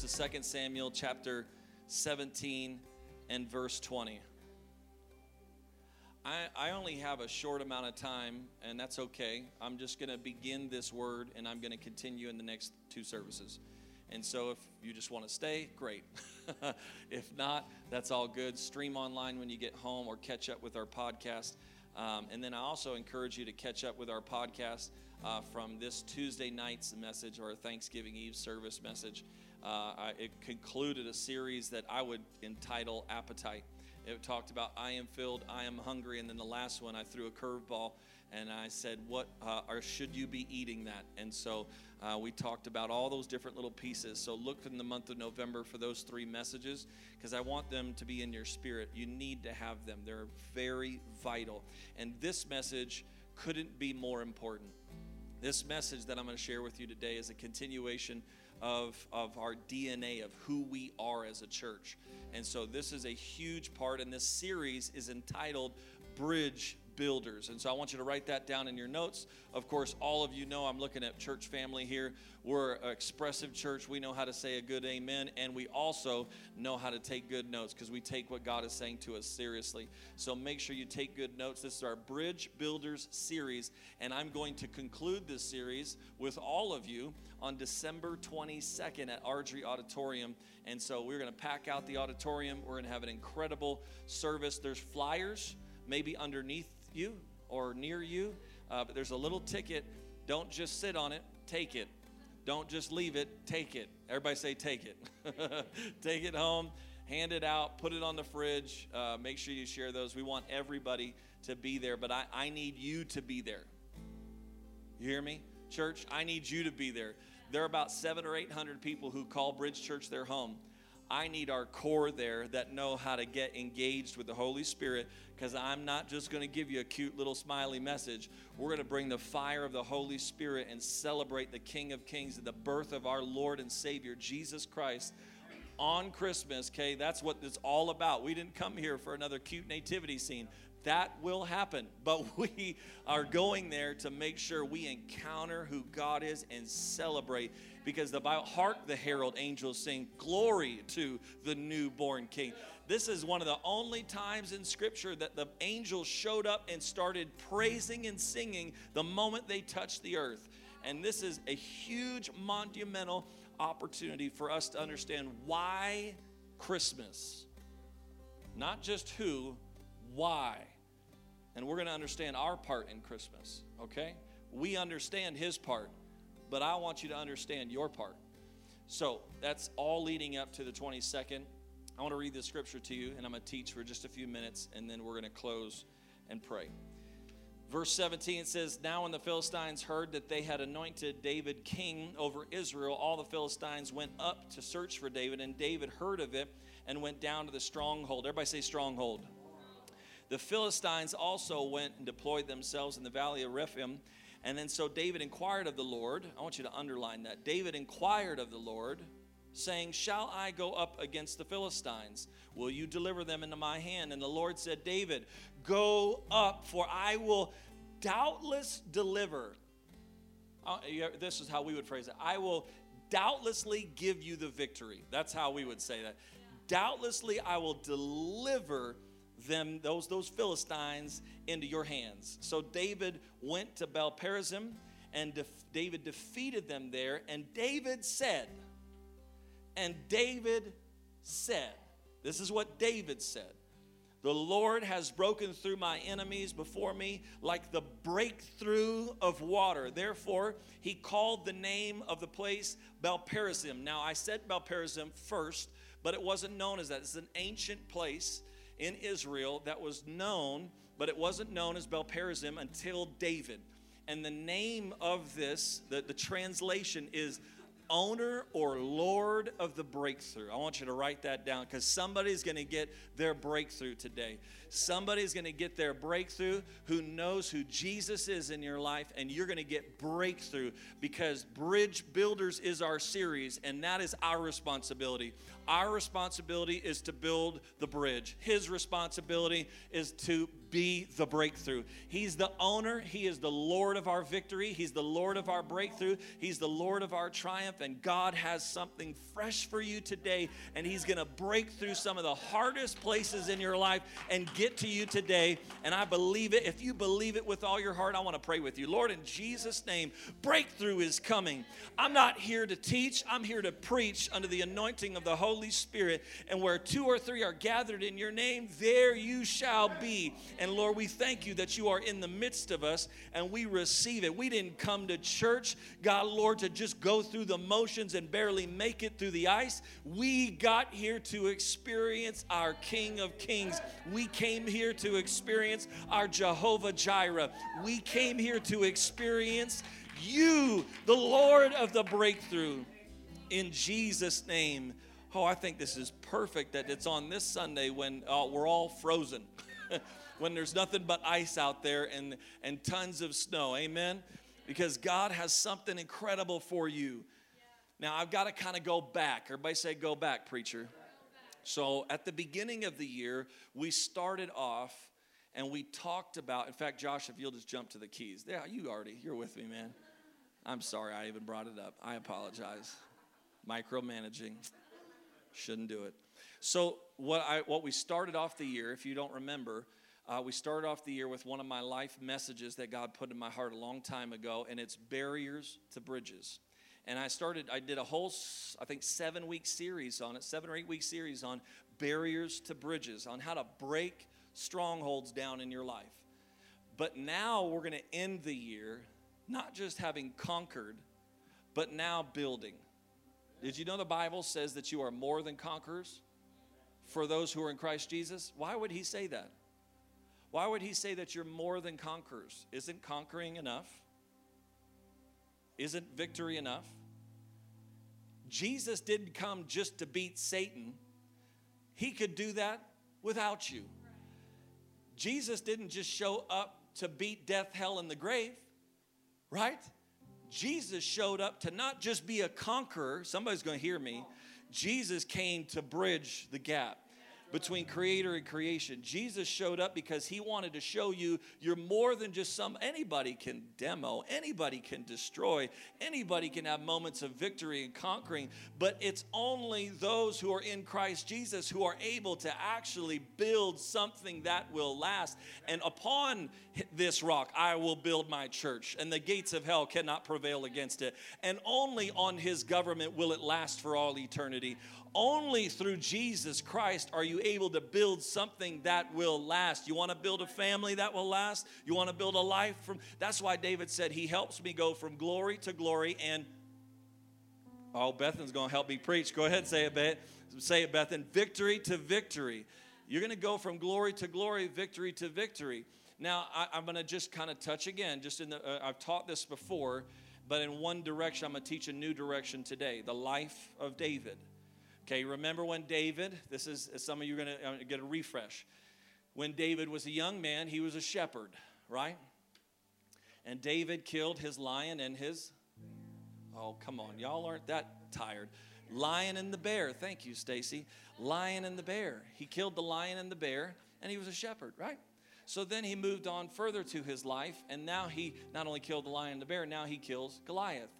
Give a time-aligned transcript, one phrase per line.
[0.00, 1.46] To 2 Samuel chapter
[1.86, 2.80] 17
[3.30, 4.20] and verse 20.
[6.22, 9.44] I, I only have a short amount of time, and that's okay.
[9.58, 12.74] I'm just going to begin this word, and I'm going to continue in the next
[12.90, 13.58] two services.
[14.10, 16.04] And so, if you just want to stay, great.
[17.10, 18.58] if not, that's all good.
[18.58, 21.56] Stream online when you get home or catch up with our podcast.
[21.96, 24.90] Um, and then I also encourage you to catch up with our podcast
[25.24, 29.24] uh, from this Tuesday night's message or Thanksgiving Eve service message.
[29.62, 33.64] Uh, I, it concluded a series that I would entitle Appetite.
[34.06, 37.02] It talked about I am filled, I am hungry, and then the last one I
[37.02, 37.92] threw a curveball
[38.32, 41.66] and I said, "What uh, or should you be eating that?" And so
[42.02, 44.18] uh, we talked about all those different little pieces.
[44.18, 47.94] So look in the month of November for those three messages because I want them
[47.94, 48.90] to be in your spirit.
[48.94, 50.00] You need to have them.
[50.04, 51.64] They're very vital.
[51.98, 54.70] And this message couldn't be more important.
[55.40, 58.22] This message that I'm going to share with you today is a continuation
[58.62, 61.98] of, of our DNA, of who we are as a church.
[62.32, 65.72] And so this is a huge part, and this series is entitled
[66.16, 67.48] Bridge builders.
[67.48, 69.26] And so I want you to write that down in your notes.
[69.54, 72.12] Of course, all of you know I'm looking at church family here.
[72.44, 73.88] We're an expressive church.
[73.88, 77.28] We know how to say a good amen, and we also know how to take
[77.28, 79.88] good notes because we take what God is saying to us seriously.
[80.16, 81.62] So make sure you take good notes.
[81.62, 86.72] This is our Bridge Builders series, and I'm going to conclude this series with all
[86.72, 90.34] of you on December 22nd at Ardrey Auditorium.
[90.66, 92.58] And so we're going to pack out the auditorium.
[92.64, 94.58] We're going to have an incredible service.
[94.58, 95.56] There's flyers
[95.88, 97.14] maybe underneath you
[97.48, 98.34] or near you,
[98.70, 99.84] uh, but there's a little ticket.
[100.26, 101.88] Don't just sit on it, take it.
[102.44, 103.88] Don't just leave it, take it.
[104.08, 104.96] Everybody say, take it.
[106.02, 106.70] take it home,
[107.06, 108.88] hand it out, put it on the fridge.
[108.94, 110.14] Uh, make sure you share those.
[110.14, 111.14] We want everybody
[111.46, 113.64] to be there, but I, I need you to be there.
[114.98, 115.42] You hear me?
[115.70, 117.14] Church, I need you to be there.
[117.52, 120.56] There are about seven or eight hundred people who call Bridge Church their home.
[121.10, 125.06] I need our core there that know how to get engaged with the Holy Spirit
[125.36, 128.28] because I'm not just going to give you a cute little smiley message.
[128.58, 132.06] We're going to bring the fire of the Holy Spirit and celebrate the King of
[132.06, 135.14] Kings and the birth of our Lord and Savior, Jesus Christ.
[135.78, 138.24] On Christmas, okay, that's what it's all about.
[138.24, 140.48] We didn't come here for another cute nativity scene.
[140.86, 142.76] That will happen, but we
[143.08, 147.52] are going there to make sure we encounter who God is and celebrate
[147.84, 152.52] because the Bible, hark the herald angels sing, Glory to the newborn King.
[152.86, 156.80] This is one of the only times in Scripture that the angels showed up and
[156.80, 160.48] started praising and singing the moment they touched the earth.
[160.84, 163.26] And this is a huge, monumental
[163.58, 166.14] opportunity for us to understand why
[166.60, 167.44] Christmas.
[168.56, 169.56] Not just who,
[170.14, 170.58] why.
[171.56, 174.14] And we're going to understand our part in Christmas, okay?
[174.52, 175.90] We understand his part
[176.50, 178.16] but I want you to understand your part.
[178.86, 181.40] So that's all leading up to the 22nd.
[181.98, 184.04] I want to read the scripture to you, and I'm going to teach for just
[184.04, 185.84] a few minutes, and then we're going to close
[186.28, 186.68] and pray.
[187.70, 192.46] Verse 17 says, Now when the Philistines heard that they had anointed David king over
[192.52, 196.52] Israel, all the Philistines went up to search for David, and David heard of it
[196.86, 198.24] and went down to the stronghold.
[198.26, 199.26] Everybody say stronghold.
[200.28, 204.00] The Philistines also went and deployed themselves in the valley of Rephaim
[204.46, 206.24] and then so David inquired of the Lord.
[206.38, 207.44] I want you to underline that.
[207.44, 209.00] David inquired of the Lord,
[209.52, 212.28] saying, Shall I go up against the Philistines?
[212.54, 214.12] Will you deliver them into my hand?
[214.12, 215.26] And the Lord said, David,
[215.64, 217.54] go up, for I will
[218.00, 219.56] doubtless deliver.
[220.64, 220.78] Uh,
[221.18, 222.14] this is how we would phrase it.
[222.20, 222.68] I will
[223.10, 225.02] doubtlessly give you the victory.
[225.10, 226.14] That's how we would say that.
[226.68, 228.94] Doubtlessly, I will deliver
[229.46, 232.38] them, those, those Philistines, into your hands.
[232.40, 234.72] So David went to Baal Perazim,
[235.12, 237.22] and def- David defeated them there.
[237.28, 238.48] And David said,
[239.76, 240.72] and David
[241.22, 241.74] said,
[242.22, 243.52] this is what David said.
[244.22, 249.88] The Lord has broken through my enemies before me like the breakthrough of water.
[249.88, 252.76] Therefore, he called the name of the place
[253.28, 253.84] Perazim.
[253.84, 255.68] Now, I said Perazim first,
[256.02, 257.02] but it wasn't known as that.
[257.02, 258.42] It's an ancient place
[258.78, 263.60] in Israel that was known, but it wasn't known as Baal Perazim until David.
[264.08, 267.40] And the name of this, the, the translation is
[267.88, 270.50] owner or lord of the breakthrough.
[270.50, 274.38] I want you to write that down because somebody's going to get their breakthrough today.
[274.68, 279.30] Somebody's going to get their breakthrough who knows who Jesus is in your life, and
[279.30, 284.40] you're going to get breakthrough because Bridge Builders is our series, and that is our
[284.40, 285.32] responsibility.
[285.68, 291.84] Our responsibility is to build the bridge, His responsibility is to be the breakthrough.
[292.08, 295.62] He's the owner, He is the Lord of our victory, He's the Lord of our
[295.62, 300.48] breakthrough, He's the Lord of our triumph and God has something fresh for you today,
[300.74, 304.52] and He's going to break through some of the hardest places in your life and
[304.54, 305.58] get to you today.
[305.84, 306.64] And I believe it.
[306.64, 308.90] If you believe it with all your heart, I want to pray with you.
[308.90, 310.12] Lord, in Jesus' name,
[310.42, 311.64] breakthrough is coming.
[311.98, 315.55] I'm not here to teach, I'm here to preach under the anointing of the Holy
[315.70, 316.24] Spirit.
[316.48, 320.34] And where two or three are gathered in your name, there you shall be.
[320.58, 323.66] And Lord, we thank you that you are in the midst of us and we
[323.66, 324.36] receive it.
[324.36, 328.66] We didn't come to church, God, Lord, to just go through the motions and barely
[328.66, 329.82] make it through the ice.
[330.04, 333.80] We got here to experience our King of Kings.
[334.12, 337.50] We came here to experience our Jehovah Jireh.
[337.82, 339.82] We came here to experience
[340.20, 342.84] you, the Lord of the breakthrough.
[343.50, 344.94] In Jesus' name.
[345.38, 348.88] Oh, I think this is perfect that it's on this Sunday when uh, we're all
[348.88, 349.42] frozen,
[350.38, 353.76] when there's nothing but ice out there and, and tons of snow.
[353.76, 354.22] Amen?
[354.66, 357.22] Because God has something incredible for you.
[358.00, 359.42] Now, I've got to kind of go back.
[359.48, 360.88] Everybody say, go back, preacher.
[361.64, 364.94] So, at the beginning of the year, we started off
[365.54, 368.46] and we talked about, in fact, Josh, if you'll just jump to the keys.
[368.48, 369.90] Yeah, you already, you're with me, man.
[370.64, 371.92] I'm sorry I even brought it up.
[372.02, 372.96] I apologize.
[373.68, 374.52] Micromanaging.
[375.56, 376.14] Shouldn't do it.
[376.60, 379.86] So, what, I, what we started off the year, if you don't remember,
[380.28, 383.30] uh, we started off the year with one of my life messages that God put
[383.30, 386.58] in my heart a long time ago, and it's barriers to bridges.
[387.06, 388.30] And I started, I did a whole,
[388.78, 391.62] I think, seven week series on it, seven or eight week series on
[391.98, 396.04] barriers to bridges, on how to break strongholds down in your life.
[396.98, 399.00] But now we're going to end the year
[399.48, 400.96] not just having conquered,
[401.74, 402.74] but now building.
[403.62, 406.20] Did you know the Bible says that you are more than conquerors
[407.06, 408.52] for those who are in Christ Jesus?
[408.56, 409.50] Why would he say that?
[410.50, 412.66] Why would he say that you're more than conquerors?
[412.72, 413.88] Isn't conquering enough?
[415.78, 416.84] Isn't victory enough?
[418.48, 420.94] Jesus didn't come just to beat Satan,
[421.94, 422.80] he could do that
[423.22, 423.82] without you.
[425.16, 428.52] Jesus didn't just show up to beat death, hell, and the grave,
[429.50, 429.80] right?
[430.56, 434.24] Jesus showed up to not just be a conqueror, somebody's going to hear me.
[434.72, 436.96] Jesus came to bridge the gap
[437.52, 438.98] between creator and creation.
[439.02, 443.34] Jesus showed up because he wanted to show you you're more than just some anybody
[443.34, 445.68] can demo, anybody can destroy,
[446.00, 448.48] anybody can have moments of victory and conquering,
[448.78, 453.78] but it's only those who are in Christ Jesus who are able to actually build
[453.78, 455.38] something that will last.
[455.68, 456.50] And upon
[456.94, 461.00] this rock I will build my church, and the gates of hell cannot prevail against
[461.00, 461.14] it.
[461.42, 464.76] And only on his government will it last for all eternity.
[465.14, 469.88] Only through Jesus Christ are you able to build something that will last.
[469.88, 471.66] You want to build a family that will last?
[471.84, 474.94] You want to build a life from That's why David said he helps me go
[474.94, 476.44] from glory to glory and
[477.98, 479.34] Oh, Bethan's going to help me preach.
[479.34, 480.18] Go ahead, say it, Beth.
[480.58, 481.24] Say it, Bethan.
[481.32, 482.66] Victory to victory.
[483.08, 485.86] You're going to go from glory to glory, victory to victory.
[486.18, 488.20] Now, I, am going to just kind of touch again.
[488.20, 490.04] Just in the, uh, I've taught this before,
[490.46, 493.02] but in one direction, I'm going to teach a new direction today.
[493.04, 494.36] The life of David.
[495.06, 498.04] Okay, remember when David, this is some of you are going to uh, get a
[498.04, 498.66] refresh.
[499.34, 501.52] When David was a young man, he was a shepherd,
[501.88, 502.16] right?
[503.44, 505.52] And David killed his lion and his,
[506.56, 508.48] oh, come on, y'all aren't that tired.
[508.90, 509.92] Lion and the bear.
[509.92, 510.86] Thank you, Stacy.
[511.20, 512.22] Lion and the bear.
[512.34, 514.98] He killed the lion and the bear, and he was a shepherd, right?
[515.44, 519.06] So then he moved on further to his life, and now he not only killed
[519.06, 520.90] the lion and the bear, now he kills Goliath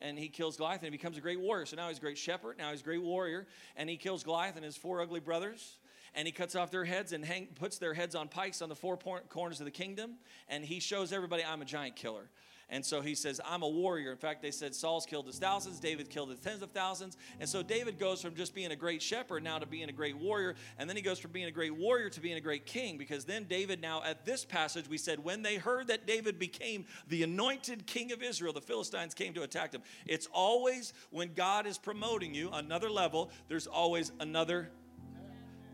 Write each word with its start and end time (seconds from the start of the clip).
and 0.00 0.18
he 0.18 0.28
kills 0.28 0.56
Goliath 0.56 0.82
and 0.82 0.86
he 0.86 0.90
becomes 0.90 1.16
a 1.16 1.20
great 1.20 1.40
warrior. 1.40 1.66
So 1.66 1.76
now 1.76 1.88
he's 1.88 1.98
a 1.98 2.00
great 2.00 2.18
shepherd, 2.18 2.58
now 2.58 2.70
he's 2.70 2.80
a 2.80 2.84
great 2.84 3.02
warrior, 3.02 3.46
and 3.76 3.88
he 3.88 3.96
kills 3.96 4.22
Goliath 4.22 4.56
and 4.56 4.64
his 4.64 4.76
four 4.76 5.00
ugly 5.00 5.20
brothers. 5.20 5.78
And 6.16 6.28
he 6.28 6.32
cuts 6.32 6.54
off 6.54 6.70
their 6.70 6.84
heads 6.84 7.12
and 7.12 7.24
hang, 7.24 7.48
puts 7.56 7.78
their 7.78 7.92
heads 7.92 8.14
on 8.14 8.28
pikes 8.28 8.62
on 8.62 8.68
the 8.68 8.76
four 8.76 8.96
corners 8.96 9.60
of 9.60 9.64
the 9.64 9.72
kingdom. 9.72 10.12
And 10.48 10.64
he 10.64 10.78
shows 10.78 11.12
everybody, 11.12 11.44
I'm 11.44 11.60
a 11.60 11.64
giant 11.64 11.96
killer. 11.96 12.30
And 12.70 12.84
so 12.84 13.00
he 13.00 13.14
says, 13.14 13.40
I'm 13.44 13.62
a 13.62 13.68
warrior. 13.68 14.10
In 14.10 14.16
fact, 14.16 14.42
they 14.42 14.50
said 14.50 14.74
Saul's 14.74 15.06
killed 15.06 15.26
his 15.26 15.38
thousands, 15.38 15.80
David 15.80 16.10
killed 16.10 16.30
his 16.30 16.40
tens 16.40 16.62
of 16.62 16.70
thousands. 16.70 17.16
And 17.40 17.48
so 17.48 17.62
David 17.62 17.98
goes 17.98 18.22
from 18.22 18.34
just 18.34 18.54
being 18.54 18.72
a 18.72 18.76
great 18.76 19.02
shepherd 19.02 19.42
now 19.42 19.58
to 19.58 19.66
being 19.66 19.88
a 19.88 19.92
great 19.92 20.16
warrior. 20.16 20.54
And 20.78 20.88
then 20.88 20.96
he 20.96 21.02
goes 21.02 21.18
from 21.18 21.32
being 21.32 21.46
a 21.46 21.50
great 21.50 21.74
warrior 21.74 22.10
to 22.10 22.20
being 22.20 22.36
a 22.36 22.40
great 22.40 22.66
king 22.66 22.98
because 22.98 23.24
then 23.24 23.44
David, 23.44 23.80
now 23.80 24.02
at 24.02 24.24
this 24.24 24.44
passage, 24.44 24.88
we 24.88 24.98
said, 24.98 25.22
when 25.22 25.42
they 25.42 25.56
heard 25.56 25.88
that 25.88 26.06
David 26.06 26.38
became 26.38 26.86
the 27.08 27.22
anointed 27.22 27.86
king 27.86 28.12
of 28.12 28.22
Israel, 28.22 28.52
the 28.52 28.60
Philistines 28.60 29.14
came 29.14 29.34
to 29.34 29.42
attack 29.42 29.72
him. 29.72 29.82
It's 30.06 30.28
always 30.32 30.92
when 31.10 31.34
God 31.34 31.66
is 31.66 31.78
promoting 31.78 32.34
you 32.34 32.50
another 32.52 32.90
level, 32.90 33.30
there's 33.48 33.66
always 33.66 34.12
another 34.20 34.70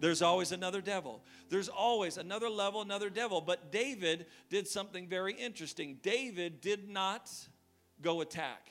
there's 0.01 0.23
always 0.23 0.51
another 0.51 0.81
devil. 0.81 1.23
There's 1.49 1.69
always 1.69 2.17
another 2.17 2.49
level, 2.49 2.81
another 2.81 3.11
devil. 3.11 3.41
But 3.41 3.71
David 3.71 4.27
did 4.49 4.67
something 4.67 5.07
very 5.07 5.35
interesting. 5.35 5.99
David 6.03 6.61
did 6.61 6.89
not 6.89 7.31
go 8.03 8.21
attack. 8.21 8.71